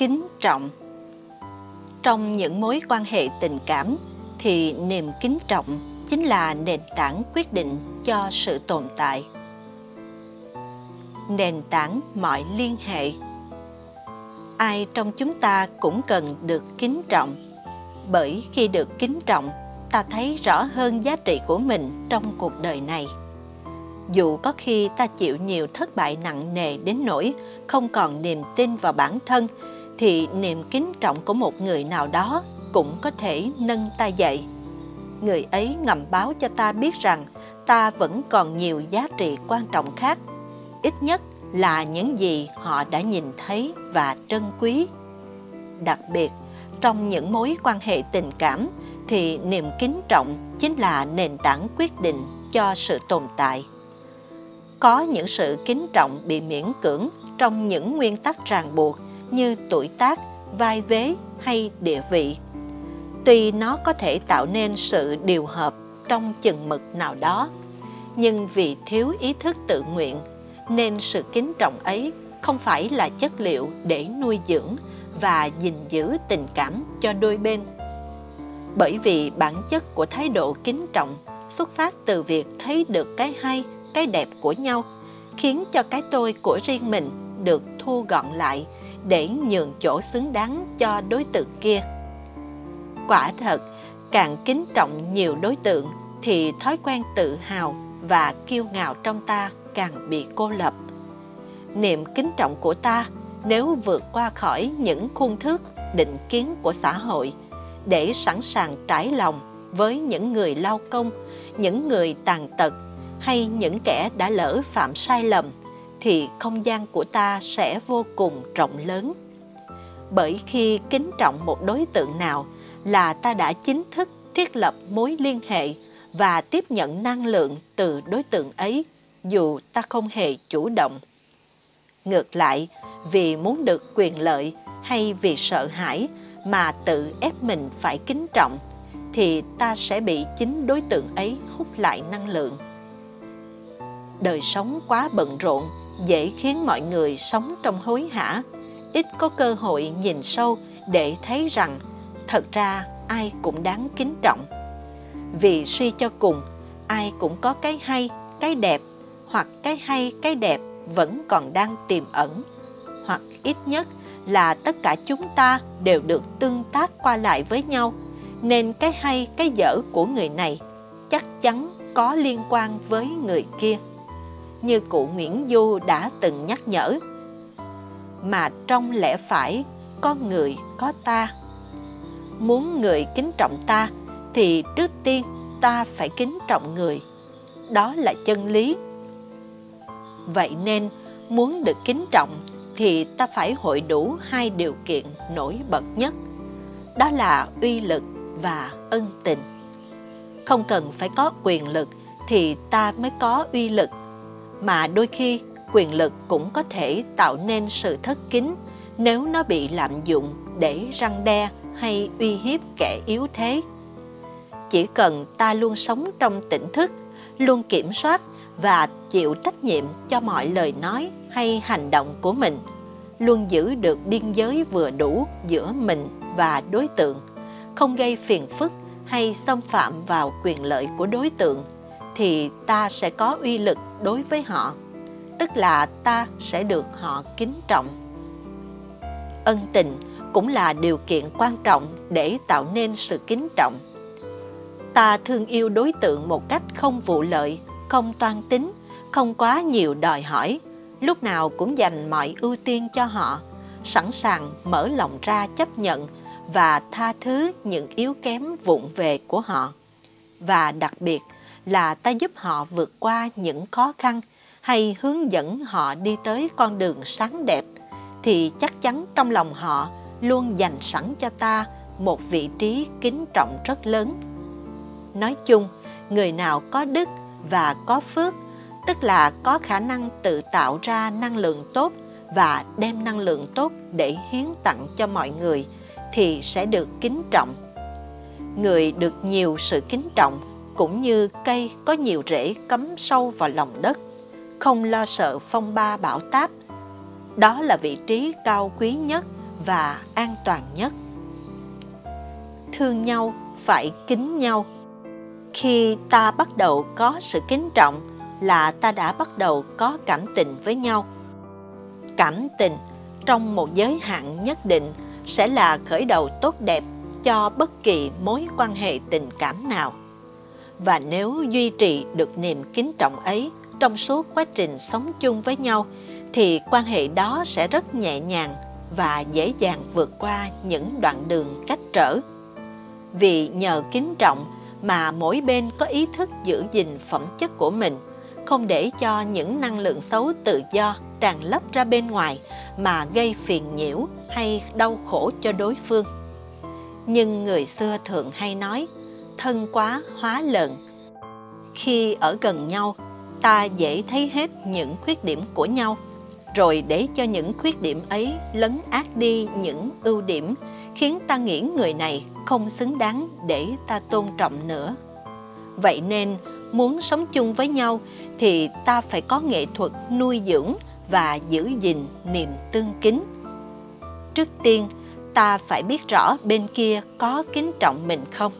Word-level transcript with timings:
kính 0.00 0.28
trọng. 0.40 0.70
Trong 2.02 2.36
những 2.36 2.60
mối 2.60 2.80
quan 2.88 3.04
hệ 3.04 3.28
tình 3.40 3.58
cảm 3.66 3.96
thì 4.38 4.72
niềm 4.72 5.10
kính 5.20 5.38
trọng 5.48 5.66
chính 6.10 6.24
là 6.24 6.54
nền 6.54 6.80
tảng 6.96 7.22
quyết 7.34 7.52
định 7.52 7.78
cho 8.04 8.28
sự 8.30 8.58
tồn 8.58 8.84
tại. 8.96 9.24
Nền 11.28 11.62
tảng 11.70 12.00
mọi 12.14 12.44
liên 12.56 12.76
hệ. 12.86 13.12
Ai 14.56 14.86
trong 14.94 15.12
chúng 15.12 15.40
ta 15.40 15.66
cũng 15.80 16.00
cần 16.06 16.36
được 16.42 16.62
kính 16.78 17.02
trọng, 17.08 17.36
bởi 18.10 18.44
khi 18.52 18.68
được 18.68 18.98
kính 18.98 19.20
trọng, 19.26 19.50
ta 19.90 20.02
thấy 20.02 20.38
rõ 20.44 20.62
hơn 20.62 21.04
giá 21.04 21.16
trị 21.16 21.40
của 21.46 21.58
mình 21.58 22.06
trong 22.08 22.34
cuộc 22.38 22.52
đời 22.62 22.80
này. 22.80 23.06
Dù 24.12 24.36
có 24.36 24.52
khi 24.58 24.88
ta 24.96 25.06
chịu 25.06 25.36
nhiều 25.36 25.66
thất 25.74 25.96
bại 25.96 26.16
nặng 26.22 26.54
nề 26.54 26.76
đến 26.76 27.04
nỗi 27.04 27.34
không 27.66 27.88
còn 27.88 28.22
niềm 28.22 28.42
tin 28.56 28.76
vào 28.76 28.92
bản 28.92 29.18
thân 29.26 29.46
thì 30.00 30.28
niềm 30.34 30.62
kính 30.70 30.92
trọng 31.00 31.20
của 31.24 31.34
một 31.34 31.60
người 31.60 31.84
nào 31.84 32.06
đó 32.06 32.42
cũng 32.72 32.96
có 33.00 33.10
thể 33.10 33.50
nâng 33.58 33.90
ta 33.98 34.06
dậy. 34.06 34.44
Người 35.20 35.46
ấy 35.50 35.76
ngầm 35.82 36.04
báo 36.10 36.32
cho 36.40 36.48
ta 36.48 36.72
biết 36.72 36.94
rằng 37.00 37.24
ta 37.66 37.90
vẫn 37.90 38.22
còn 38.28 38.58
nhiều 38.58 38.82
giá 38.90 39.08
trị 39.16 39.36
quan 39.48 39.66
trọng 39.72 39.96
khác, 39.96 40.18
ít 40.82 40.94
nhất 41.00 41.20
là 41.52 41.82
những 41.82 42.18
gì 42.18 42.48
họ 42.54 42.84
đã 42.84 43.00
nhìn 43.00 43.24
thấy 43.46 43.72
và 43.92 44.16
trân 44.28 44.42
quý. 44.60 44.86
Đặc 45.84 45.98
biệt, 46.12 46.30
trong 46.80 47.08
những 47.08 47.32
mối 47.32 47.56
quan 47.62 47.78
hệ 47.80 48.02
tình 48.12 48.30
cảm 48.38 48.68
thì 49.08 49.38
niềm 49.38 49.64
kính 49.78 50.00
trọng 50.08 50.36
chính 50.58 50.76
là 50.76 51.04
nền 51.04 51.38
tảng 51.38 51.68
quyết 51.78 52.00
định 52.00 52.22
cho 52.52 52.74
sự 52.74 52.98
tồn 53.08 53.22
tại. 53.36 53.64
Có 54.78 55.00
những 55.00 55.26
sự 55.26 55.58
kính 55.64 55.86
trọng 55.92 56.20
bị 56.26 56.40
miễn 56.40 56.64
cưỡng 56.82 57.08
trong 57.38 57.68
những 57.68 57.96
nguyên 57.96 58.16
tắc 58.16 58.44
ràng 58.44 58.74
buộc 58.74 58.98
như 59.32 59.56
tuổi 59.70 59.88
tác, 59.88 60.18
vai 60.58 60.80
vế 60.80 61.14
hay 61.40 61.70
địa 61.80 62.02
vị. 62.10 62.36
Tuy 63.24 63.52
nó 63.52 63.78
có 63.84 63.92
thể 63.92 64.18
tạo 64.26 64.46
nên 64.52 64.76
sự 64.76 65.16
điều 65.24 65.46
hợp 65.46 65.74
trong 66.08 66.32
chừng 66.42 66.68
mực 66.68 66.94
nào 66.94 67.14
đó, 67.14 67.48
nhưng 68.16 68.48
vì 68.54 68.76
thiếu 68.86 69.12
ý 69.20 69.34
thức 69.40 69.56
tự 69.66 69.82
nguyện, 69.82 70.16
nên 70.68 71.00
sự 71.00 71.22
kính 71.32 71.52
trọng 71.58 71.78
ấy 71.84 72.12
không 72.42 72.58
phải 72.58 72.88
là 72.88 73.08
chất 73.08 73.32
liệu 73.40 73.68
để 73.84 74.06
nuôi 74.20 74.38
dưỡng 74.48 74.76
và 75.20 75.50
gìn 75.60 75.74
giữ 75.88 76.16
tình 76.28 76.46
cảm 76.54 76.84
cho 77.00 77.12
đôi 77.12 77.36
bên. 77.36 77.60
Bởi 78.76 78.98
vì 78.98 79.30
bản 79.30 79.62
chất 79.70 79.94
của 79.94 80.06
thái 80.06 80.28
độ 80.28 80.56
kính 80.64 80.86
trọng 80.92 81.16
xuất 81.48 81.70
phát 81.70 81.94
từ 82.06 82.22
việc 82.22 82.46
thấy 82.58 82.86
được 82.88 83.16
cái 83.16 83.34
hay, 83.40 83.64
cái 83.94 84.06
đẹp 84.06 84.28
của 84.40 84.52
nhau, 84.52 84.84
khiến 85.36 85.64
cho 85.72 85.82
cái 85.82 86.02
tôi 86.10 86.32
của 86.32 86.58
riêng 86.64 86.90
mình 86.90 87.10
được 87.44 87.62
thu 87.78 88.04
gọn 88.08 88.26
lại 88.34 88.66
để 89.08 89.28
nhường 89.28 89.72
chỗ 89.80 90.00
xứng 90.00 90.32
đáng 90.32 90.76
cho 90.78 91.02
đối 91.08 91.24
tượng 91.24 91.48
kia. 91.60 91.80
Quả 93.08 93.32
thật, 93.40 93.60
càng 94.12 94.36
kính 94.44 94.64
trọng 94.74 95.14
nhiều 95.14 95.36
đối 95.40 95.56
tượng 95.56 95.86
thì 96.22 96.52
thói 96.60 96.78
quen 96.82 97.02
tự 97.16 97.36
hào 97.36 97.74
và 98.02 98.34
kiêu 98.46 98.64
ngạo 98.72 98.94
trong 99.02 99.20
ta 99.26 99.50
càng 99.74 100.10
bị 100.10 100.26
cô 100.34 100.50
lập. 100.50 100.74
Niềm 101.74 102.04
kính 102.14 102.30
trọng 102.36 102.56
của 102.60 102.74
ta 102.74 103.06
nếu 103.44 103.74
vượt 103.84 104.02
qua 104.12 104.30
khỏi 104.30 104.70
những 104.78 105.08
khuôn 105.14 105.36
thước, 105.36 105.62
định 105.94 106.16
kiến 106.28 106.54
của 106.62 106.72
xã 106.72 106.92
hội 106.92 107.32
để 107.86 108.12
sẵn 108.12 108.42
sàng 108.42 108.76
trải 108.88 109.10
lòng 109.10 109.40
với 109.72 109.98
những 109.98 110.32
người 110.32 110.54
lao 110.54 110.80
công, 110.90 111.10
những 111.58 111.88
người 111.88 112.14
tàn 112.24 112.48
tật 112.58 112.74
hay 113.18 113.46
những 113.46 113.78
kẻ 113.84 114.08
đã 114.16 114.30
lỡ 114.30 114.62
phạm 114.72 114.94
sai 114.94 115.24
lầm 115.24 115.44
thì 116.00 116.28
không 116.38 116.66
gian 116.66 116.86
của 116.86 117.04
ta 117.04 117.38
sẽ 117.42 117.80
vô 117.86 118.04
cùng 118.16 118.42
rộng 118.54 118.86
lớn. 118.86 119.12
Bởi 120.10 120.40
khi 120.46 120.78
kính 120.90 121.10
trọng 121.18 121.46
một 121.46 121.64
đối 121.64 121.86
tượng 121.92 122.18
nào 122.18 122.46
là 122.84 123.12
ta 123.12 123.34
đã 123.34 123.52
chính 123.52 123.82
thức 123.90 124.08
thiết 124.34 124.56
lập 124.56 124.74
mối 124.90 125.16
liên 125.18 125.40
hệ 125.48 125.74
và 126.12 126.40
tiếp 126.40 126.70
nhận 126.70 127.02
năng 127.02 127.26
lượng 127.26 127.56
từ 127.76 128.00
đối 128.00 128.22
tượng 128.22 128.50
ấy, 128.56 128.84
dù 129.24 129.60
ta 129.72 129.82
không 129.88 130.08
hề 130.12 130.36
chủ 130.48 130.68
động. 130.68 131.00
Ngược 132.04 132.36
lại, 132.36 132.68
vì 133.10 133.36
muốn 133.36 133.64
được 133.64 133.92
quyền 133.94 134.20
lợi 134.20 134.54
hay 134.82 135.14
vì 135.20 135.36
sợ 135.36 135.66
hãi 135.66 136.08
mà 136.46 136.72
tự 136.72 137.14
ép 137.20 137.42
mình 137.42 137.70
phải 137.78 137.98
kính 137.98 138.26
trọng, 138.34 138.58
thì 139.12 139.42
ta 139.58 139.74
sẽ 139.74 140.00
bị 140.00 140.24
chính 140.38 140.66
đối 140.66 140.80
tượng 140.80 141.06
ấy 141.16 141.36
hút 141.58 141.66
lại 141.78 142.02
năng 142.10 142.28
lượng. 142.28 142.56
Đời 144.20 144.40
sống 144.40 144.80
quá 144.88 145.08
bận 145.12 145.38
rộn 145.38 145.64
dễ 146.06 146.30
khiến 146.36 146.66
mọi 146.66 146.80
người 146.80 147.16
sống 147.16 147.54
trong 147.62 147.80
hối 147.80 148.08
hả. 148.12 148.42
Ít 148.92 149.06
có 149.18 149.28
cơ 149.28 149.54
hội 149.54 149.92
nhìn 150.02 150.22
sâu 150.22 150.58
để 150.90 151.16
thấy 151.22 151.48
rằng, 151.48 151.78
thật 152.26 152.44
ra 152.52 152.86
ai 153.08 153.32
cũng 153.42 153.62
đáng 153.62 153.88
kính 153.96 154.14
trọng. 154.22 154.44
Vì 155.40 155.64
suy 155.64 155.90
cho 155.90 156.08
cùng, 156.18 156.40
ai 156.86 157.12
cũng 157.18 157.36
có 157.40 157.52
cái 157.52 157.78
hay, 157.82 158.10
cái 158.40 158.54
đẹp, 158.54 158.80
hoặc 159.26 159.46
cái 159.62 159.76
hay, 159.76 160.12
cái 160.22 160.34
đẹp 160.34 160.60
vẫn 160.94 161.22
còn 161.28 161.52
đang 161.52 161.76
tiềm 161.88 162.04
ẩn. 162.12 162.42
Hoặc 163.06 163.20
ít 163.42 163.56
nhất 163.66 163.86
là 164.26 164.54
tất 164.54 164.76
cả 164.82 164.96
chúng 165.06 165.22
ta 165.36 165.60
đều 165.82 166.00
được 166.00 166.22
tương 166.38 166.62
tác 166.72 166.90
qua 167.02 167.16
lại 167.16 167.42
với 167.42 167.62
nhau, 167.62 167.92
nên 168.42 168.72
cái 168.72 168.92
hay, 168.92 169.28
cái 169.36 169.50
dở 169.50 169.78
của 169.92 170.06
người 170.06 170.28
này 170.28 170.60
chắc 171.10 171.24
chắn 171.42 171.70
có 171.94 172.14
liên 172.14 172.40
quan 172.48 172.78
với 172.88 173.06
người 173.06 173.44
kia 173.60 173.78
như 174.62 174.80
cụ 174.80 175.08
Nguyễn 175.14 175.46
Du 175.50 175.78
đã 175.86 176.10
từng 176.20 176.46
nhắc 176.46 176.68
nhở. 176.68 176.98
Mà 178.22 178.48
trong 178.66 178.90
lẽ 178.90 179.16
phải, 179.16 179.64
có 180.00 180.14
người 180.14 180.56
có 180.78 180.92
ta. 181.04 181.34
Muốn 182.38 182.80
người 182.80 183.06
kính 183.16 183.30
trọng 183.38 183.64
ta, 183.66 183.90
thì 184.34 184.64
trước 184.76 184.90
tiên 185.02 185.24
ta 185.60 185.84
phải 185.84 186.08
kính 186.08 186.38
trọng 186.48 186.74
người. 186.74 187.02
Đó 187.70 187.94
là 187.96 188.14
chân 188.24 188.46
lý. 188.46 188.76
Vậy 190.26 190.50
nên, 190.64 190.88
muốn 191.28 191.64
được 191.64 191.76
kính 191.84 192.04
trọng, 192.10 192.30
thì 192.76 193.04
ta 193.04 193.26
phải 193.26 193.54
hội 193.54 193.80
đủ 193.80 194.16
hai 194.20 194.50
điều 194.50 194.74
kiện 194.84 195.04
nổi 195.34 195.58
bật 195.70 195.84
nhất. 195.96 196.14
Đó 196.96 197.10
là 197.10 197.48
uy 197.62 197.80
lực 197.80 198.02
và 198.42 198.70
ân 198.90 199.06
tình. 199.24 199.38
Không 200.46 200.64
cần 200.68 200.92
phải 200.98 201.08
có 201.16 201.32
quyền 201.42 201.68
lực, 201.68 201.88
thì 202.28 202.56
ta 202.70 202.92
mới 202.98 203.10
có 203.20 203.46
uy 203.52 203.68
lực 203.68 203.90
mà 204.62 204.86
đôi 204.86 205.06
khi 205.06 205.40
quyền 205.72 205.94
lực 205.94 206.12
cũng 206.28 206.50
có 206.52 206.62
thể 206.70 207.04
tạo 207.16 207.36
nên 207.36 207.68
sự 207.68 207.98
thất 208.02 208.18
kính 208.30 208.54
nếu 208.98 209.26
nó 209.26 209.42
bị 209.42 209.68
lạm 209.68 209.90
dụng 210.04 210.34
để 210.58 210.86
răng 210.92 211.24
đe 211.24 211.48
hay 211.74 212.10
uy 212.18 212.36
hiếp 212.36 212.60
kẻ 212.76 213.00
yếu 213.06 213.26
thế. 213.32 213.60
Chỉ 214.70 214.86
cần 214.94 215.26
ta 215.36 215.54
luôn 215.54 215.76
sống 215.76 216.10
trong 216.18 216.40
tỉnh 216.50 216.66
thức, 216.72 216.90
luôn 217.38 217.62
kiểm 217.62 217.92
soát 217.92 218.20
và 218.62 218.88
chịu 219.10 219.34
trách 219.34 219.64
nhiệm 219.64 219.84
cho 220.08 220.20
mọi 220.20 220.46
lời 220.46 220.74
nói 220.80 221.10
hay 221.30 221.60
hành 221.64 221.90
động 221.90 222.14
của 222.20 222.32
mình, 222.32 222.58
luôn 223.18 223.46
giữ 223.50 223.74
được 223.74 223.98
biên 224.06 224.32
giới 224.32 224.64
vừa 224.64 224.90
đủ 224.90 225.26
giữa 225.46 225.72
mình 225.72 226.08
và 226.36 226.62
đối 226.70 226.88
tượng, 226.88 227.20
không 227.74 227.96
gây 227.96 228.16
phiền 228.16 228.46
phức 228.46 228.72
hay 229.04 229.34
xâm 229.34 229.60
phạm 229.60 230.04
vào 230.04 230.32
quyền 230.44 230.64
lợi 230.64 230.88
của 230.98 231.06
đối 231.06 231.30
tượng 231.30 231.64
thì 232.14 232.50
ta 232.66 232.88
sẽ 232.88 233.10
có 233.10 233.38
uy 233.42 233.58
lực 233.58 233.78
đối 234.02 234.22
với 234.22 234.42
họ, 234.42 234.72
tức 235.38 235.50
là 235.54 235.86
ta 235.86 236.26
sẽ 236.40 236.62
được 236.62 236.84
họ 237.00 237.24
kính 237.36 237.54
trọng. 237.68 237.88
Ân 239.44 239.58
tình 239.72 240.00
cũng 240.32 240.48
là 240.48 240.72
điều 240.72 240.96
kiện 240.96 241.24
quan 241.38 241.56
trọng 241.64 241.86
để 242.10 242.38
tạo 242.46 242.66
nên 242.74 242.96
sự 242.96 243.18
kính 243.26 243.48
trọng. 243.56 243.78
Ta 244.94 245.18
thương 245.24 245.46
yêu 245.46 245.68
đối 245.68 245.92
tượng 245.92 246.28
một 246.28 246.48
cách 246.48 246.62
không 246.74 247.00
vụ 247.00 247.22
lợi, 247.22 247.60
không 247.88 248.12
toan 248.18 248.42
tính, 248.48 248.72
không 249.12 249.34
quá 249.34 249.60
nhiều 249.60 249.94
đòi 249.94 250.22
hỏi, 250.22 250.60
lúc 251.00 251.22
nào 251.22 251.48
cũng 251.48 251.78
dành 251.78 252.10
mọi 252.10 252.34
ưu 252.40 252.56
tiên 252.64 252.88
cho 252.92 253.04
họ, 253.04 253.40
sẵn 253.84 254.12
sàng 254.12 254.52
mở 254.64 254.88
lòng 254.88 255.18
ra 255.22 255.46
chấp 255.46 255.78
nhận 255.78 256.08
và 256.52 256.80
tha 256.90 257.12
thứ 257.20 257.52
những 257.64 257.88
yếu 257.94 258.14
kém 258.22 258.56
vụng 258.64 258.90
về 258.96 259.18
của 259.26 259.40
họ. 259.40 259.72
Và 260.40 260.72
đặc 260.72 260.92
biệt 261.00 261.20
là 261.66 261.94
ta 261.94 262.10
giúp 262.10 262.30
họ 262.34 262.64
vượt 262.64 262.92
qua 262.98 263.28
những 263.36 263.66
khó 263.70 263.92
khăn 263.98 264.20
hay 264.60 264.96
hướng 265.00 265.32
dẫn 265.32 265.64
họ 265.64 265.94
đi 265.94 266.16
tới 266.24 266.50
con 266.56 266.78
đường 266.78 266.96
sáng 267.04 267.46
đẹp, 267.46 267.64
thì 268.22 268.52
chắc 268.60 268.82
chắn 268.82 269.06
trong 269.14 269.30
lòng 269.30 269.54
họ 269.54 269.88
luôn 270.20 270.58
dành 270.58 270.76
sẵn 270.80 271.14
cho 271.18 271.28
ta 271.28 271.66
một 271.98 272.20
vị 272.30 272.48
trí 272.58 272.86
kính 273.00 273.24
trọng 273.34 273.58
rất 273.64 273.86
lớn. 273.86 274.20
Nói 275.14 275.36
chung, 275.46 275.68
người 276.10 276.32
nào 276.32 276.62
có 276.70 276.84
đức 276.84 277.08
và 277.50 277.76
có 277.86 278.00
phước, 278.00 278.34
tức 278.86 279.02
là 279.02 279.32
có 279.42 279.58
khả 279.58 279.80
năng 279.80 280.08
tự 280.22 280.40
tạo 280.52 280.78
ra 280.82 281.10
năng 281.10 281.36
lượng 281.36 281.62
tốt 281.74 281.92
và 282.34 282.64
đem 282.76 283.04
năng 283.04 283.18
lượng 283.18 283.46
tốt 283.54 283.72
để 283.92 284.16
hiến 284.30 284.46
tặng 284.62 284.86
cho 284.96 285.06
mọi 285.06 285.30
người, 285.40 285.66
thì 286.12 286.42
sẽ 286.42 286.66
được 286.66 286.88
kính 287.00 287.22
trọng. 287.30 287.54
Người 288.56 288.92
được 288.92 289.24
nhiều 289.24 289.56
sự 289.58 289.80
kính 289.88 290.08
trọng 290.14 290.49
cũng 290.80 291.00
như 291.00 291.28
cây 291.44 291.70
có 291.84 291.92
nhiều 291.92 292.22
rễ 292.26 292.54
cắm 292.68 292.94
sâu 292.96 293.30
vào 293.30 293.48
lòng 293.48 293.68
đất. 293.80 293.98
Không 294.58 294.84
lo 294.84 295.06
sợ 295.06 295.38
phong 295.38 295.74
ba 295.74 295.96
bão 295.96 296.20
táp. 296.20 296.50
Đó 297.36 297.62
là 297.62 297.76
vị 297.76 297.96
trí 298.06 298.34
cao 298.44 298.72
quý 298.78 298.92
nhất 298.92 299.24
và 299.66 300.00
an 300.14 300.34
toàn 300.44 300.62
nhất. 300.76 300.92
Thương 302.72 303.04
nhau, 303.04 303.34
phải 303.64 303.92
kính 304.06 304.38
nhau. 304.38 304.66
Khi 305.54 305.96
ta 306.10 306.30
bắt 306.30 306.56
đầu 306.56 306.86
có 306.94 307.16
sự 307.20 307.40
kính 307.48 307.70
trọng 307.74 308.00
là 308.40 308.70
ta 308.70 308.92
đã 308.92 309.12
bắt 309.12 309.38
đầu 309.38 309.64
có 309.76 309.98
cảm 310.06 310.34
tình 310.36 310.56
với 310.64 310.74
nhau. 310.74 311.06
Cảm 312.16 312.48
tình 312.58 312.76
trong 313.26 313.56
một 313.56 313.74
giới 313.74 313.98
hạn 314.02 314.44
nhất 314.44 314.58
định 314.66 314.92
sẽ 315.26 315.46
là 315.46 315.78
khởi 315.84 316.04
đầu 316.04 316.28
tốt 316.42 316.60
đẹp 316.60 316.84
cho 317.22 317.50
bất 317.50 317.82
kỳ 317.82 318.10
mối 318.24 318.48
quan 318.56 318.74
hệ 318.74 318.98
tình 319.10 319.28
cảm 319.38 319.68
nào 319.68 319.92
và 320.84 320.98
nếu 320.98 321.42
duy 321.42 321.70
trì 321.70 322.04
được 322.14 322.38
niềm 322.38 322.62
kính 322.72 322.92
trọng 322.98 323.20
ấy 323.20 323.50
trong 323.80 323.96
suốt 323.96 324.26
quá 324.34 324.44
trình 324.54 324.78
sống 324.78 325.12
chung 325.20 325.42
với 325.42 325.56
nhau, 325.56 325.86
thì 326.32 326.60
quan 326.70 326.84
hệ 326.84 327.08
đó 327.08 327.42
sẽ 327.46 327.68
rất 327.68 327.94
nhẹ 327.94 328.20
nhàng 328.20 328.54
và 328.96 329.24
dễ 329.32 329.52
dàng 329.58 329.82
vượt 329.94 330.18
qua 330.18 330.48
những 330.64 331.00
đoạn 331.00 331.24
đường 331.28 331.64
cách 331.66 331.78
trở. 331.92 332.18
Vì 333.12 333.48
nhờ 333.48 333.82
kính 333.92 334.14
trọng 334.18 334.44
mà 334.82 335.10
mỗi 335.10 335.40
bên 335.40 335.70
có 335.78 335.86
ý 335.86 336.06
thức 336.16 336.30
giữ 336.44 336.64
gìn 336.72 336.98
phẩm 337.08 337.22
chất 337.38 337.58
của 337.58 337.70
mình, 337.70 337.98
không 338.44 338.66
để 338.66 338.90
cho 339.00 339.22
những 339.22 339.60
năng 339.60 339.78
lượng 339.78 340.00
xấu 340.00 340.32
tự 340.44 340.62
do 340.72 340.96
tràn 341.20 341.44
lấp 341.44 341.62
ra 341.72 341.84
bên 341.84 342.06
ngoài 342.06 342.40
mà 342.78 343.06
gây 343.14 343.34
phiền 343.44 343.76
nhiễu 343.76 344.08
hay 344.28 344.64
đau 344.74 344.98
khổ 345.06 345.30
cho 345.42 345.52
đối 345.52 345.76
phương. 345.86 346.04
Nhưng 347.06 347.44
người 347.44 347.66
xưa 347.66 347.96
thường 348.04 348.30
hay 348.34 348.54
nói 348.54 348.86
thân 349.40 349.66
quá 349.72 350.02
hóa 350.20 350.40
lợn. 350.40 350.70
Khi 351.74 352.14
ở 352.20 352.36
gần 352.40 352.68
nhau, 352.68 352.94
ta 353.42 353.64
dễ 353.64 354.02
thấy 354.10 354.30
hết 354.34 354.50
những 354.66 354.96
khuyết 355.04 355.24
điểm 355.24 355.40
của 355.54 355.64
nhau. 355.64 355.96
Rồi 356.54 356.84
để 356.88 357.06
cho 357.14 357.24
những 357.24 357.52
khuyết 357.58 357.82
điểm 357.82 358.00
ấy 358.08 358.32
lấn 358.54 358.80
át 358.90 359.16
đi 359.16 359.48
những 359.56 359.90
ưu 360.02 360.20
điểm, 360.20 360.54
khiến 360.94 361.18
ta 361.26 361.36
nghĩ 361.36 361.60
người 361.60 361.94
này 361.94 362.24
không 362.46 362.70
xứng 362.70 362.98
đáng 362.98 363.28
để 363.46 363.66
ta 363.86 364.00
tôn 364.10 364.26
trọng 364.38 364.68
nữa. 364.68 364.94
Vậy 365.76 366.02
nên, 366.08 366.36
muốn 366.72 367.00
sống 367.00 367.26
chung 367.32 367.52
với 367.52 367.68
nhau 367.68 368.00
thì 368.38 368.68
ta 368.84 369.00
phải 369.00 369.20
có 369.20 369.40
nghệ 369.40 369.66
thuật 369.74 369.92
nuôi 370.10 370.42
dưỡng 370.46 370.74
và 371.10 371.38
giữ 371.48 371.70
gìn 371.80 372.06
niềm 372.32 372.48
tương 372.72 372.92
kính. 373.00 373.22
Trước 374.34 374.48
tiên, 374.62 374.86
ta 375.34 375.58
phải 375.58 375.82
biết 375.82 376.08
rõ 376.08 376.36
bên 376.44 376.66
kia 376.74 377.00
có 377.18 377.42
kính 377.52 377.72
trọng 377.80 378.08
mình 378.08 378.20
không? 378.30 378.52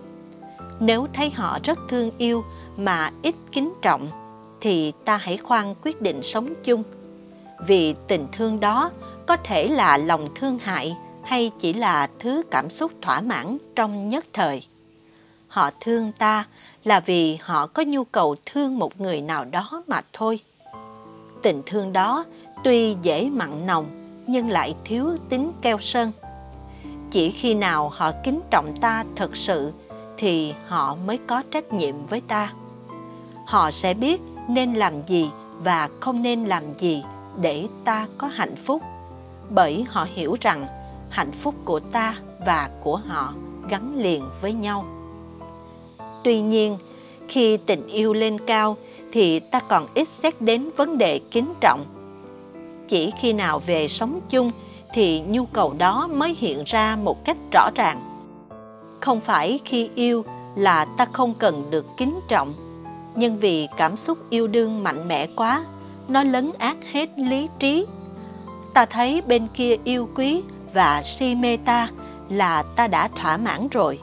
Nếu 0.81 1.06
thấy 1.12 1.31
họ 1.31 1.59
rất 1.65 1.79
thương 1.88 2.11
yêu 2.19 2.44
mà 2.77 3.11
ít 3.23 3.35
kính 3.53 3.73
trọng, 3.82 4.09
thì 4.61 4.93
ta 5.05 5.17
hãy 5.17 5.37
khoan 5.37 5.75
quyết 5.82 6.03
định 6.03 6.23
sống 6.23 6.55
chung. 6.65 6.82
Vì 7.67 7.94
tình 8.09 8.27
thương 8.32 8.61
đó 8.61 8.91
có 9.27 9.37
thể 9.37 9.69
là 9.69 9.97
lòng 9.97 10.29
thương 10.35 10.59
hại 10.59 10.97
hay 11.23 11.50
chỉ 11.61 11.73
là 11.73 12.09
thứ 12.19 12.43
cảm 12.50 12.71
xúc 12.71 12.93
thỏa 13.03 13.21
mãn 13.21 13.59
trong 13.77 14.09
nhất 14.09 14.27
thời. 14.32 14.67
Họ 15.49 15.71
thương 15.81 16.12
ta 16.12 16.47
là 16.85 17.00
vì 17.00 17.38
họ 17.41 17.67
có 17.67 17.82
nhu 17.82 18.05
cầu 18.05 18.37
thương 18.47 18.79
một 18.79 19.00
người 19.00 19.21
nào 19.21 19.44
đó 19.44 19.82
mà 19.87 20.00
thôi. 20.12 20.41
Tình 21.43 21.62
thương 21.67 21.93
đó 21.93 22.25
tuy 22.65 22.97
dễ 23.03 23.31
mặn 23.31 23.67
nồng 23.67 23.87
nhưng 24.27 24.49
lại 24.49 24.75
thiếu 24.85 25.17
tính 25.29 25.53
keo 25.62 25.79
sơn. 25.79 26.12
Chỉ 27.11 27.31
khi 27.31 27.55
nào 27.55 27.88
họ 27.88 28.12
kính 28.25 28.41
trọng 28.50 28.81
ta 28.81 29.05
thật 29.17 29.37
sự 29.37 29.73
thì 30.20 30.55
họ 30.67 30.96
mới 31.06 31.19
có 31.26 31.43
trách 31.50 31.72
nhiệm 31.72 31.94
với 32.06 32.20
ta. 32.20 32.52
Họ 33.46 33.70
sẽ 33.70 33.94
biết 33.94 34.20
nên 34.49 34.75
làm 34.75 35.02
gì 35.02 35.31
và 35.62 35.88
không 36.00 36.22
nên 36.22 36.44
làm 36.44 36.75
gì 36.75 37.02
để 37.40 37.67
ta 37.84 38.06
có 38.19 38.26
hạnh 38.26 38.56
phúc. 38.56 38.82
Bởi 39.50 39.84
họ 39.88 40.06
hiểu 40.14 40.37
rằng 40.40 40.67
hạnh 41.11 41.32
phúc 41.32 41.55
của 41.64 41.81
ta 41.81 42.17
và 42.46 42.70
của 42.81 42.96
họ 42.96 43.34
gắn 43.69 43.96
liền 43.96 44.25
với 44.40 44.52
nhau. 44.52 44.84
Tuy 46.25 46.40
nhiên, 46.40 46.78
khi 47.28 47.56
tình 47.56 47.87
yêu 47.87 48.12
lên 48.12 48.38
cao 48.46 48.76
thì 49.12 49.40
ta 49.40 49.61
còn 49.61 49.87
ít 49.94 50.08
xét 50.08 50.40
đến 50.40 50.70
vấn 50.76 50.99
đề 50.99 51.20
kính 51.31 51.55
trọng. 51.61 51.84
Chỉ 52.88 53.12
khi 53.20 53.32
nào 53.32 53.58
về 53.58 53.88
sống 53.88 54.20
chung 54.31 54.52
thì 54.93 55.20
nhu 55.20 55.46
cầu 55.46 55.75
đó 55.78 56.08
mới 56.12 56.37
hiện 56.38 56.62
ra 56.67 56.96
một 56.96 57.25
cách 57.25 57.37
rõ 57.52 57.70
ràng 57.75 58.10
không 59.00 59.20
phải 59.20 59.61
khi 59.64 59.91
yêu 59.94 60.25
là 60.56 60.85
ta 60.85 61.06
không 61.12 61.35
cần 61.35 61.70
được 61.70 61.87
kính 61.97 62.20
trọng. 62.29 62.55
Nhưng 63.14 63.38
vì 63.38 63.69
cảm 63.76 63.97
xúc 63.97 64.19
yêu 64.31 64.47
đương 64.47 64.82
mạnh 64.85 65.08
mẽ 65.08 65.26
quá, 65.37 65.64
nó 66.08 66.23
lấn 66.23 66.50
át 66.58 66.76
hết 66.93 67.11
lý 67.17 67.49
trí. 67.58 67.87
Ta 68.75 68.87
thấy 68.87 69.23
bên 69.26 69.47
kia 69.55 69.76
yêu 69.85 70.08
quý 70.14 70.43
và 70.75 71.02
si 71.02 71.35
mê 71.35 71.56
ta 71.56 71.88
là 72.29 72.62
ta 72.62 72.88
đã 72.88 73.08
thỏa 73.08 73.37
mãn 73.37 73.69
rồi. 73.69 74.00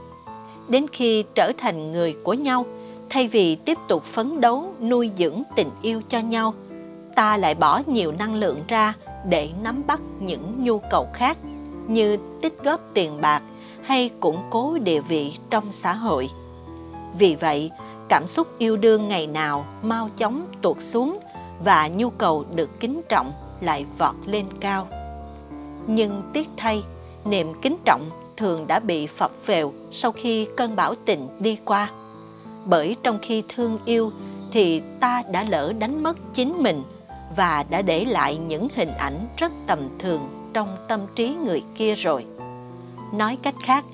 Đến 0.67 0.85
khi 0.91 1.23
trở 1.35 1.51
thành 1.57 1.91
người 1.91 2.15
của 2.23 2.33
nhau, 2.33 2.65
thay 3.09 3.27
vì 3.27 3.55
tiếp 3.55 3.77
tục 3.87 4.03
phấn 4.03 4.41
đấu, 4.41 4.73
nuôi 4.81 5.11
dưỡng 5.17 5.43
tình 5.55 5.69
yêu 5.81 6.01
cho 6.09 6.19
nhau, 6.19 6.53
ta 7.15 7.37
lại 7.37 7.55
bỏ 7.55 7.81
nhiều 7.87 8.11
năng 8.11 8.35
lượng 8.35 8.59
ra 8.67 8.93
để 9.29 9.49
nắm 9.63 9.83
bắt 9.87 10.01
những 10.19 10.63
nhu 10.63 10.79
cầu 10.89 11.07
khác 11.13 11.37
như 11.87 12.17
tích 12.41 12.63
góp 12.63 12.81
tiền 12.93 13.21
bạc 13.21 13.41
hay 13.87 14.11
củng 14.19 14.41
cố 14.49 14.77
địa 14.77 14.99
vị 14.99 15.33
trong 15.49 15.71
xã 15.71 15.93
hội. 15.93 16.29
Vì 17.17 17.35
vậy, 17.35 17.71
cảm 18.09 18.27
xúc 18.27 18.47
yêu 18.57 18.77
đương 18.77 19.07
ngày 19.07 19.27
nào 19.27 19.65
mau 19.81 20.09
chóng 20.17 20.45
tuột 20.61 20.77
xuống 20.79 21.19
và 21.63 21.87
nhu 21.87 22.09
cầu 22.09 22.45
được 22.55 22.79
kính 22.79 23.01
trọng 23.09 23.31
lại 23.61 23.85
vọt 23.97 24.15
lên 24.25 24.45
cao. 24.59 24.87
Nhưng 25.87 26.21
tiếc 26.33 26.49
thay, 26.57 26.83
niềm 27.25 27.53
kính 27.61 27.77
trọng 27.85 28.09
thường 28.37 28.67
đã 28.67 28.79
bị 28.79 29.07
phập 29.07 29.31
phèo 29.43 29.73
sau 29.91 30.11
khi 30.11 30.47
cơn 30.57 30.75
bão 30.75 30.93
tình 31.05 31.27
đi 31.39 31.57
qua. 31.65 31.91
Bởi 32.65 32.95
trong 33.03 33.19
khi 33.21 33.43
thương 33.55 33.79
yêu 33.85 34.11
thì 34.51 34.81
ta 34.99 35.23
đã 35.31 35.43
lỡ 35.43 35.73
đánh 35.79 36.03
mất 36.03 36.17
chính 36.33 36.63
mình 36.63 36.83
và 37.35 37.65
đã 37.69 37.81
để 37.81 38.05
lại 38.05 38.37
những 38.37 38.67
hình 38.75 38.93
ảnh 38.97 39.27
rất 39.37 39.51
tầm 39.67 39.79
thường 39.99 40.51
trong 40.53 40.67
tâm 40.87 40.99
trí 41.15 41.35
người 41.45 41.63
kia 41.75 41.95
rồi 41.95 42.25
nói 43.13 43.37
cách 43.43 43.55
khác, 43.63 43.85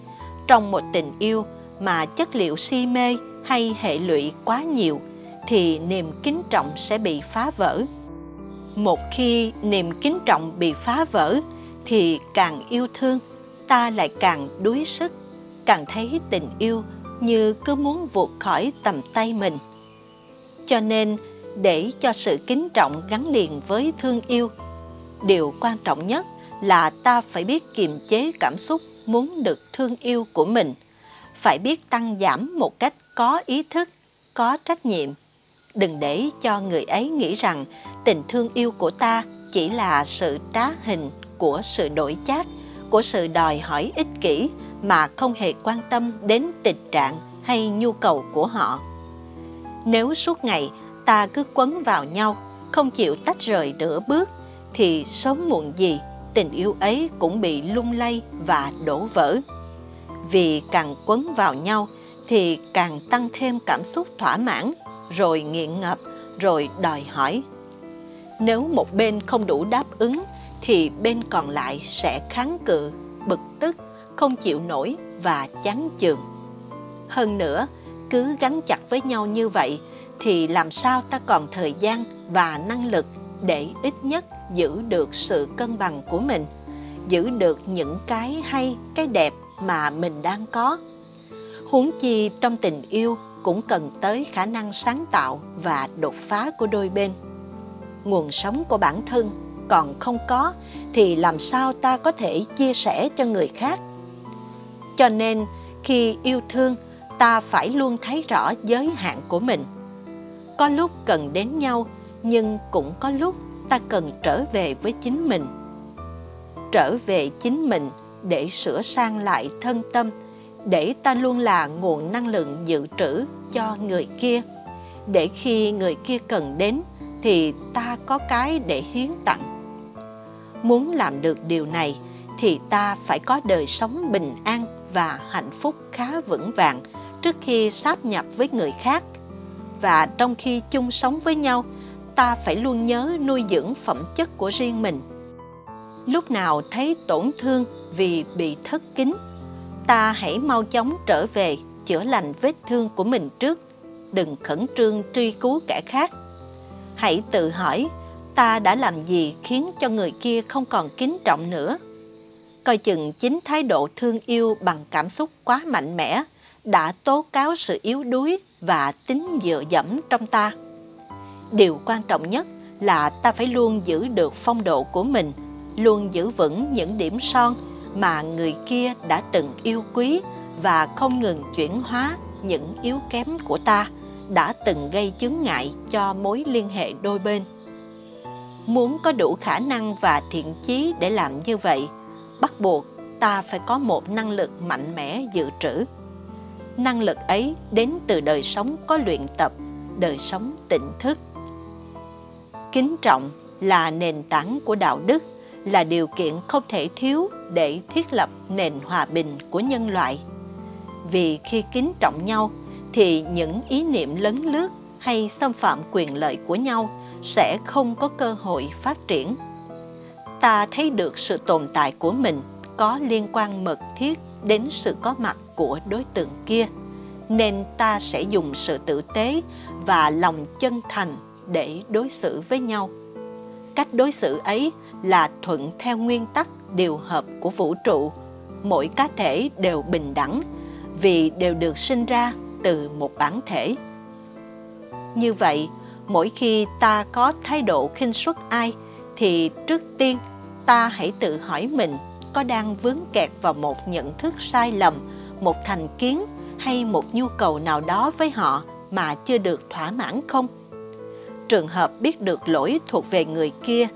trong 0.48 0.72
một 0.72 0.82
tình 0.94 1.12
yêu 1.20 1.46
mà 1.80 2.06
chất 2.06 2.36
liệu 2.36 2.58
si 2.58 2.86
mê 2.86 3.18
hay 3.44 3.76
hệ 3.80 3.98
lụy 3.98 4.32
quá 4.46 4.64
nhiều, 4.64 5.02
thì 5.48 5.80
niềm 5.80 6.12
kính 6.24 6.42
trọng 6.50 6.72
sẽ 6.78 6.98
bị 6.98 7.22
phá 7.32 7.52
vỡ. 7.58 7.84
Một 8.76 9.00
khi 9.12 9.52
niềm 9.62 9.92
kính 10.02 10.18
trọng 10.26 10.60
bị 10.60 10.74
phá 10.74 11.06
vỡ, 11.12 11.40
thì 11.86 12.20
càng 12.34 12.62
yêu 12.70 12.88
thương, 12.94 13.20
ta 13.68 13.90
lại 13.90 14.10
càng 14.20 14.50
đuối 14.62 14.86
sức. 14.86 15.12
Càng 15.66 15.86
thấy 15.86 16.20
tình 16.30 16.50
yêu 16.60 16.84
như 17.20 17.54
cứ 17.54 17.76
muốn 17.76 18.08
vụt 18.14 18.30
khỏi 18.40 18.74
tầm 18.84 19.02
tay 19.14 19.34
mình. 19.34 19.58
Cho 20.66 20.80
nên, 20.80 21.18
để 21.62 21.92
cho 22.00 22.14
sự 22.14 22.38
kính 22.48 22.70
trọng 22.70 23.02
gắn 23.10 23.30
liền 23.30 23.62
với 23.68 23.94
thương 23.98 24.22
yêu, 24.28 24.50
điều 25.26 25.54
quan 25.60 25.78
trọng 25.84 26.08
nhất 26.08 26.26
là 26.62 26.90
ta 26.90 27.22
phải 27.22 27.44
biết 27.44 27.64
kiềm 27.76 28.00
chế 28.08 28.32
cảm 28.40 28.58
xúc 28.58 28.82
muốn 29.06 29.44
được 29.44 29.74
thương 29.74 29.96
yêu 30.02 30.28
của 30.34 30.46
mình. 30.46 30.74
Phải 31.36 31.60
biết 31.60 31.90
tăng 31.90 32.18
giảm 32.20 32.60
một 32.60 32.80
cách 32.80 32.94
có 33.16 33.42
ý 33.46 33.64
thức, 33.64 33.90
có 34.34 34.58
trách 34.66 34.86
nhiệm. 34.86 35.10
Đừng 35.76 36.00
để 36.00 36.30
cho 36.42 36.60
người 36.60 36.84
ấy 36.84 37.10
nghĩ 37.10 37.36
rằng 37.36 37.66
tình 38.06 38.24
thương 38.28 38.50
yêu 38.54 38.72
của 38.72 38.90
ta 38.90 39.24
chỉ 39.52 39.70
là 39.70 40.06
sự 40.06 40.40
trá 40.54 40.70
hình 40.84 41.10
của 41.38 41.62
sự 41.64 41.90
đổi 41.90 42.18
chác 42.28 42.48
của 42.90 43.02
sự 43.02 43.28
đòi 43.28 43.60
hỏi 43.60 43.92
ích 43.96 44.08
kỷ 44.22 44.50
mà 44.82 45.08
không 45.16 45.34
hề 45.34 45.54
quan 45.64 45.80
tâm 45.90 46.12
đến 46.26 46.52
tình 46.64 46.90
trạng 46.92 47.18
hay 47.44 47.68
nhu 47.68 47.92
cầu 47.92 48.26
của 48.34 48.48
họ. 48.48 48.80
Nếu 49.86 50.14
suốt 50.14 50.46
ngày 50.46 50.70
ta 51.06 51.28
cứ 51.28 51.44
quấn 51.54 51.84
vào 51.84 52.04
nhau, 52.04 52.38
không 52.72 52.92
chịu 52.92 53.16
tách 53.16 53.40
rời 53.40 53.74
nửa 53.80 54.00
bước, 54.08 54.30
thì 54.74 55.06
sớm 55.12 55.50
muộn 55.50 55.74
gì 55.78 56.00
tình 56.34 56.52
yêu 56.52 56.76
ấy 56.80 57.10
cũng 57.20 57.42
bị 57.42 57.62
lung 57.62 57.92
lay 57.92 58.22
và 58.46 58.72
đổ 58.86 59.08
vỡ. 59.14 59.38
Vì 60.32 60.62
càng 60.72 60.96
quấn 61.06 61.34
vào 61.38 61.54
nhau 61.54 61.88
thì 62.28 62.60
càng 62.74 63.00
tăng 63.10 63.30
thêm 63.34 63.60
cảm 63.66 63.84
xúc 63.84 64.08
thỏa 64.18 64.38
mãn, 64.38 64.74
rồi 65.12 65.42
nghiện 65.42 65.80
ngập, 65.80 65.98
rồi 66.40 66.70
đòi 66.82 67.04
hỏi. 67.10 67.44
Nếu 68.40 68.68
một 68.74 68.94
bên 68.94 69.22
không 69.22 69.46
đủ 69.46 69.66
đáp 69.66 69.86
ứng 69.98 70.24
thì 70.62 70.90
bên 70.90 71.24
còn 71.24 71.50
lại 71.50 71.80
sẽ 71.84 72.22
kháng 72.30 72.58
cự, 72.66 72.92
bực 73.28 73.40
tức, 73.60 73.76
không 74.16 74.36
chịu 74.36 74.60
nổi 74.68 74.96
và 75.24 75.48
chán 75.64 75.90
chường. 75.98 76.20
Hơn 77.10 77.38
nữa, 77.38 77.68
cứ 78.10 78.36
gắn 78.40 78.62
chặt 78.66 78.80
với 78.90 79.02
nhau 79.02 79.26
như 79.26 79.50
vậy 79.50 79.80
thì 80.20 80.48
làm 80.48 80.72
sao 80.72 81.02
ta 81.02 81.20
còn 81.26 81.48
thời 81.52 81.74
gian 81.80 82.04
và 82.32 82.58
năng 82.68 82.92
lực 82.92 83.06
để 83.42 83.68
ít 83.84 83.94
nhất 84.04 84.26
giữ 84.54 84.82
được 84.88 85.16
sự 85.16 85.48
cân 85.56 85.78
bằng 85.78 86.02
của 86.10 86.20
mình, 86.20 86.46
giữ 87.08 87.30
được 87.30 87.60
những 87.66 88.00
cái 88.08 88.42
hay, 88.44 88.78
cái 88.96 89.08
đẹp 89.08 89.34
mà 89.62 89.90
mình 89.90 90.22
đang 90.22 90.46
có. 90.52 90.78
Huống 91.70 91.92
chi 92.00 92.30
trong 92.42 92.58
tình 92.58 92.82
yêu 92.90 93.18
cũng 93.44 93.62
cần 93.62 93.92
tới 94.02 94.26
khả 94.32 94.46
năng 94.46 94.74
sáng 94.74 95.06
tạo 95.12 95.42
và 95.64 95.88
đột 96.00 96.14
phá 96.14 96.52
của 96.58 96.68
đôi 96.68 96.90
bên. 96.90 97.12
Nguồn 98.04 98.32
sống 98.32 98.64
của 98.70 98.78
bản 98.78 99.06
thân 99.06 99.30
còn 99.68 100.00
không 100.00 100.18
có 100.28 100.54
thì 100.94 101.16
làm 101.16 101.40
sao 101.40 101.74
ta 101.74 101.98
có 101.98 102.12
thể 102.12 102.46
chia 102.58 102.74
sẻ 102.74 103.10
cho 103.16 103.26
người 103.26 103.48
khác? 103.48 103.80
Cho 104.98 105.10
nên, 105.10 105.46
khi 105.84 106.18
yêu 106.24 106.42
thương, 106.50 106.76
ta 107.18 107.40
phải 107.40 107.70
luôn 107.70 107.98
thấy 108.02 108.26
rõ 108.28 108.54
giới 108.64 108.90
hạn 108.90 109.18
của 109.28 109.40
mình. 109.40 109.66
Có 110.58 110.68
lúc 110.68 110.92
cần 111.06 111.34
đến 111.34 111.60
nhau 111.60 111.88
nhưng 112.24 112.58
cũng 112.72 112.94
có 113.00 113.10
lúc 113.10 113.36
ta 113.70 113.80
cần 113.90 114.12
trở 114.24 114.46
về 114.54 114.76
với 114.82 114.92
chính 114.92 115.30
mình. 115.30 115.46
Trở 116.72 116.98
về 117.06 117.30
chính 117.42 117.70
mình 117.70 117.90
để 118.24 118.50
sửa 118.50 118.82
sang 118.82 119.18
lại 119.18 119.50
thân 119.62 119.82
tâm, 119.94 120.10
để 120.66 120.94
ta 121.04 121.14
luôn 121.14 121.40
là 121.40 121.68
nguồn 121.68 122.12
năng 122.12 122.28
lượng 122.28 122.58
dự 122.66 122.88
trữ 122.98 123.26
cho 123.54 123.78
người 123.82 124.08
kia. 124.20 124.42
Để 125.08 125.28
khi 125.28 125.72
người 125.72 125.96
kia 126.04 126.18
cần 126.18 126.56
đến 126.58 126.82
thì 127.22 127.54
ta 127.74 127.98
có 128.06 128.18
cái 128.30 128.60
để 128.60 128.82
hiến 128.82 129.12
tặng. 129.26 129.42
Muốn 130.64 130.92
làm 130.92 131.22
được 131.22 131.38
điều 131.48 131.66
này 131.66 131.98
thì 132.40 132.60
ta 132.70 132.96
phải 133.06 133.20
có 133.20 133.42
đời 133.44 133.68
sống 133.68 134.12
bình 134.12 134.36
an 134.44 134.66
và 134.94 135.20
hạnh 135.30 135.50
phúc 135.60 135.76
khá 135.92 136.22
vững 136.22 136.52
vàng 136.56 136.80
trước 137.22 137.36
khi 137.42 137.72
sáp 137.72 138.06
nhập 138.06 138.26
với 138.38 138.50
người 138.52 138.74
khác. 138.82 139.04
Và 139.82 140.08
trong 140.18 140.36
khi 140.36 140.62
chung 140.72 140.92
sống 140.92 141.20
với 141.20 141.36
nhau 141.36 141.64
ta 142.16 142.36
phải 142.46 142.56
luôn 142.56 142.86
nhớ 142.86 143.18
nuôi 143.26 143.44
dưỡng 143.50 143.76
phẩm 143.76 144.06
chất 144.16 144.38
của 144.38 144.52
riêng 144.54 144.82
mình. 144.82 145.02
Lúc 146.08 146.32
nào 146.32 146.62
thấy 146.72 146.96
tổn 147.08 147.32
thương 147.38 147.66
vì 147.98 148.26
bị 148.36 148.58
thất 148.64 148.82
kính, 148.96 149.14
ta 149.88 150.12
hãy 150.12 150.40
mau 150.40 150.64
chóng 150.64 150.98
trở 151.06 151.26
về 151.34 151.58
chữa 151.86 152.04
lành 152.04 152.34
vết 152.42 152.56
thương 152.68 152.90
của 152.96 153.04
mình 153.04 153.30
trước. 153.40 153.60
Đừng 154.12 154.36
khẩn 154.44 154.66
trương 154.78 155.04
truy 155.14 155.32
cứu 155.32 155.60
kẻ 155.68 155.82
khác. 155.86 156.12
Hãy 156.96 157.24
tự 157.32 157.50
hỏi, 157.50 157.90
ta 158.36 158.60
đã 158.60 158.76
làm 158.76 159.04
gì 159.04 159.36
khiến 159.44 159.72
cho 159.80 159.90
người 159.90 160.12
kia 160.22 160.42
không 160.42 160.66
còn 160.66 160.90
kính 160.98 161.18
trọng 161.26 161.50
nữa? 161.50 161.78
Coi 162.64 162.78
chừng 162.78 163.12
chính 163.20 163.40
thái 163.46 163.64
độ 163.64 163.88
thương 163.96 164.20
yêu 164.26 164.58
bằng 164.62 164.86
cảm 164.92 165.10
xúc 165.10 165.30
quá 165.44 165.62
mạnh 165.66 165.98
mẽ 165.98 166.24
đã 166.64 166.94
tố 167.04 167.26
cáo 167.34 167.56
sự 167.56 167.80
yếu 167.82 168.04
đuối 168.04 168.38
và 168.62 168.92
tính 169.08 169.40
dựa 169.44 169.64
dẫm 169.70 170.00
trong 170.10 170.28
ta 170.28 170.52
điều 171.54 171.80
quan 171.86 172.02
trọng 172.08 172.30
nhất 172.30 172.48
là 172.80 173.10
ta 173.10 173.32
phải 173.32 173.48
luôn 173.48 173.82
giữ 173.86 174.08
được 174.08 174.34
phong 174.34 174.64
độ 174.64 174.84
của 174.84 175.04
mình, 175.04 175.32
luôn 175.78 176.14
giữ 176.14 176.30
vững 176.30 176.74
những 176.74 176.98
điểm 176.98 177.20
son 177.22 177.56
mà 177.96 178.22
người 178.22 178.56
kia 178.66 178.94
đã 179.08 179.22
từng 179.32 179.54
yêu 179.64 179.84
quý 179.94 180.22
và 180.62 180.88
không 180.96 181.20
ngừng 181.20 181.44
chuyển 181.56 181.82
hóa 181.82 182.18
những 182.44 182.76
yếu 182.82 183.00
kém 183.10 183.38
của 183.46 183.58
ta 183.58 183.90
đã 184.30 184.54
từng 184.66 184.90
gây 184.94 185.14
chướng 185.18 185.34
ngại 185.42 185.74
cho 185.92 186.14
mối 186.14 186.44
liên 186.48 186.70
hệ 186.70 186.94
đôi 187.02 187.20
bên. 187.20 187.44
Muốn 188.66 188.98
có 189.04 189.12
đủ 189.12 189.38
khả 189.42 189.60
năng 189.60 189.96
và 189.96 190.22
thiện 190.32 190.54
chí 190.66 190.94
để 191.00 191.10
làm 191.10 191.40
như 191.40 191.58
vậy, 191.58 191.88
bắt 192.42 192.54
buộc 192.60 192.86
ta 193.20 193.42
phải 193.42 193.60
có 193.66 193.78
một 193.78 194.10
năng 194.10 194.30
lực 194.30 194.62
mạnh 194.62 194.96
mẽ 194.96 195.26
dự 195.34 195.50
trữ. 195.60 195.86
Năng 196.78 197.02
lực 197.02 197.18
ấy 197.28 197.56
đến 197.72 197.94
từ 198.08 198.22
đời 198.22 198.44
sống 198.44 198.76
có 198.88 198.98
luyện 198.98 199.22
tập, 199.38 199.52
đời 200.00 200.18
sống 200.18 200.56
tỉnh 200.70 200.92
thức 201.00 201.18
kính 202.74 202.96
trọng 203.02 203.30
là 203.62 203.92
nền 203.92 204.24
tảng 204.24 204.60
của 204.66 204.76
đạo 204.76 205.00
đức, 205.06 205.24
là 205.66 205.84
điều 205.84 206.08
kiện 206.08 206.34
không 206.48 206.64
thể 206.70 206.90
thiếu 206.96 207.30
để 207.52 207.80
thiết 207.90 208.14
lập 208.14 208.30
nền 208.50 208.74
hòa 208.86 209.06
bình 209.06 209.38
của 209.50 209.60
nhân 209.60 209.90
loại. 209.90 210.20
Vì 211.12 211.40
khi 211.44 211.64
kính 211.74 211.94
trọng 212.00 212.26
nhau, 212.26 212.52
thì 212.94 213.22
những 213.22 213.62
ý 213.70 213.84
niệm 213.84 214.16
lấn 214.16 214.42
lướt 214.42 214.70
hay 215.00 215.30
xâm 215.30 215.54
phạm 215.54 215.80
quyền 215.92 216.18
lợi 216.18 216.38
của 216.48 216.56
nhau 216.56 216.90
sẽ 217.24 217.58
không 217.66 217.96
có 217.96 218.08
cơ 218.08 218.34
hội 218.34 218.70
phát 218.82 218.98
triển. 219.08 219.36
Ta 220.42 220.66
thấy 220.72 220.90
được 220.90 221.18
sự 221.18 221.38
tồn 221.38 221.68
tại 221.74 221.92
của 221.92 222.12
mình 222.12 222.42
có 222.78 223.00
liên 223.02 223.28
quan 223.32 223.64
mật 223.64 223.80
thiết 223.98 224.20
đến 224.44 224.68
sự 224.70 224.96
có 225.02 225.16
mặt 225.18 225.38
của 225.56 225.80
đối 225.86 226.04
tượng 226.14 226.30
kia, 226.46 226.66
nên 227.30 227.66
ta 227.78 228.00
sẽ 228.00 228.22
dùng 228.22 228.56
sự 228.56 228.78
tử 228.78 229.02
tế 229.14 229.42
và 229.86 230.10
lòng 230.10 230.46
chân 230.60 230.82
thành 230.90 231.16
để 231.48 231.82
đối 231.90 232.10
xử 232.10 232.42
với 232.50 232.60
nhau. 232.60 232.90
Cách 233.76 233.94
đối 233.94 234.12
xử 234.12 234.40
ấy 234.44 234.72
là 235.04 235.30
thuận 235.42 235.72
theo 235.80 235.98
nguyên 235.98 236.26
tắc 236.34 236.48
điều 236.76 236.98
hợp 236.98 237.26
của 237.40 237.50
vũ 237.50 237.76
trụ. 237.84 238.12
Mỗi 238.64 238.88
cá 238.88 239.08
thể 239.16 239.50
đều 239.58 239.82
bình 239.82 240.14
đẳng 240.14 240.42
vì 241.02 241.30
đều 241.30 241.54
được 241.54 241.78
sinh 241.78 242.06
ra 242.06 242.34
từ 242.64 242.90
một 242.90 243.12
bản 243.18 243.40
thể. 243.46 243.76
Như 245.16 245.34
vậy, 245.34 245.70
mỗi 246.08 246.32
khi 246.36 246.66
ta 246.80 247.06
có 247.12 247.34
thái 247.44 247.62
độ 247.62 247.90
khinh 247.96 248.14
suất 248.14 248.36
ai, 248.50 248.74
thì 249.16 249.50
trước 249.68 249.82
tiên 249.98 250.18
ta 250.66 250.88
hãy 250.88 251.14
tự 251.20 251.38
hỏi 251.38 251.68
mình 251.68 251.98
có 252.34 252.44
đang 252.44 252.76
vướng 252.76 253.00
kẹt 253.14 253.30
vào 253.42 253.54
một 253.54 253.88
nhận 253.88 254.14
thức 254.18 254.34
sai 254.40 254.72
lầm, 254.72 254.94
một 255.40 255.56
thành 255.66 255.88
kiến 255.98 256.26
hay 256.58 256.86
một 256.86 257.06
nhu 257.14 257.28
cầu 257.28 257.60
nào 257.60 257.82
đó 257.82 258.12
với 258.18 258.30
họ 258.30 258.64
mà 258.92 259.16
chưa 259.16 259.38
được 259.38 259.70
thỏa 259.70 259.92
mãn 259.92 260.22
không? 260.28 260.48
Trường 261.50 261.68
hợp 261.68 261.92
biết 262.00 262.22
được 262.22 262.50
lỗi 262.50 262.80
thuộc 262.88 263.12
về 263.12 263.26
người 263.26 263.52
kia, 263.64 263.88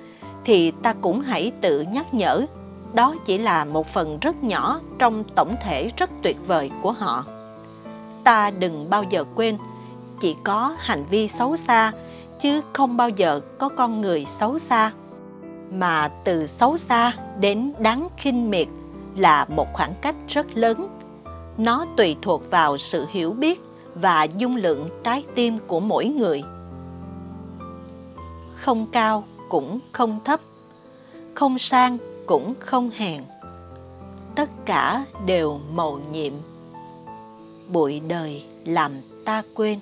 thì 0.46 0.72
ta 0.72 0.94
cũng 0.94 1.22
hãy 1.22 1.52
tự 1.62 1.82
nhắc 1.82 2.14
nhở. 2.14 2.46
Đó 2.94 3.16
chỉ 3.26 3.38
là 3.38 3.66
một 3.66 3.88
phần 3.88 4.20
rất 4.20 4.44
nhỏ 4.44 4.80
trong 5.00 5.24
tổng 5.36 5.56
thể 5.64 5.92
rất 5.98 6.10
tuyệt 6.22 6.38
vời 6.48 6.72
của 6.82 6.92
họ. 6.92 7.26
Ta 8.24 8.52
đừng 8.52 8.90
bao 8.90 9.04
giờ 9.10 9.24
quên, 9.36 9.58
chỉ 10.20 10.36
có 10.44 10.76
hành 10.80 11.06
vi 11.10 11.28
xấu 11.28 11.58
xa, 11.58 11.92
chứ 12.42 12.62
không 12.74 12.98
bao 12.98 13.10
giờ 13.10 13.40
có 13.58 13.70
con 13.70 14.02
người 14.02 14.26
xấu 14.40 14.60
xa. 14.60 14.92
Mà 15.72 16.12
từ 16.24 16.48
xấu 16.48 16.78
xa 16.78 17.14
đến 17.40 17.74
đáng 17.80 18.08
khinh 18.18 18.50
miệt 18.50 18.68
là 19.16 19.46
một 19.46 19.68
khoảng 19.74 19.94
cách 20.02 20.16
rất 20.28 20.48
lớn. 20.58 20.88
Nó 21.58 21.86
tùy 21.98 22.16
thuộc 22.22 22.52
vào 22.52 22.78
sự 22.78 23.06
hiểu 23.10 23.32
biết 23.32 23.62
và 23.96 24.24
dung 24.24 24.56
lượng 24.56 24.90
trái 25.04 25.24
tim 25.36 25.58
của 25.68 25.80
mỗi 25.80 26.06
người 26.06 26.44
không 28.68 28.88
cao 28.92 29.24
cũng 29.50 29.80
không 29.92 30.20
thấp, 30.26 30.40
không 31.34 31.58
sang 31.58 31.98
cũng 32.26 32.54
không 32.60 32.90
hèn. 32.90 33.24
Tất 34.36 34.50
cả 34.66 35.06
đều 35.26 35.60
màu 35.72 36.00
nhiệm. 36.12 36.34
Bụi 37.68 38.00
đời 38.00 38.44
làm 38.66 38.92
ta 39.26 39.44
quên. 39.56 39.80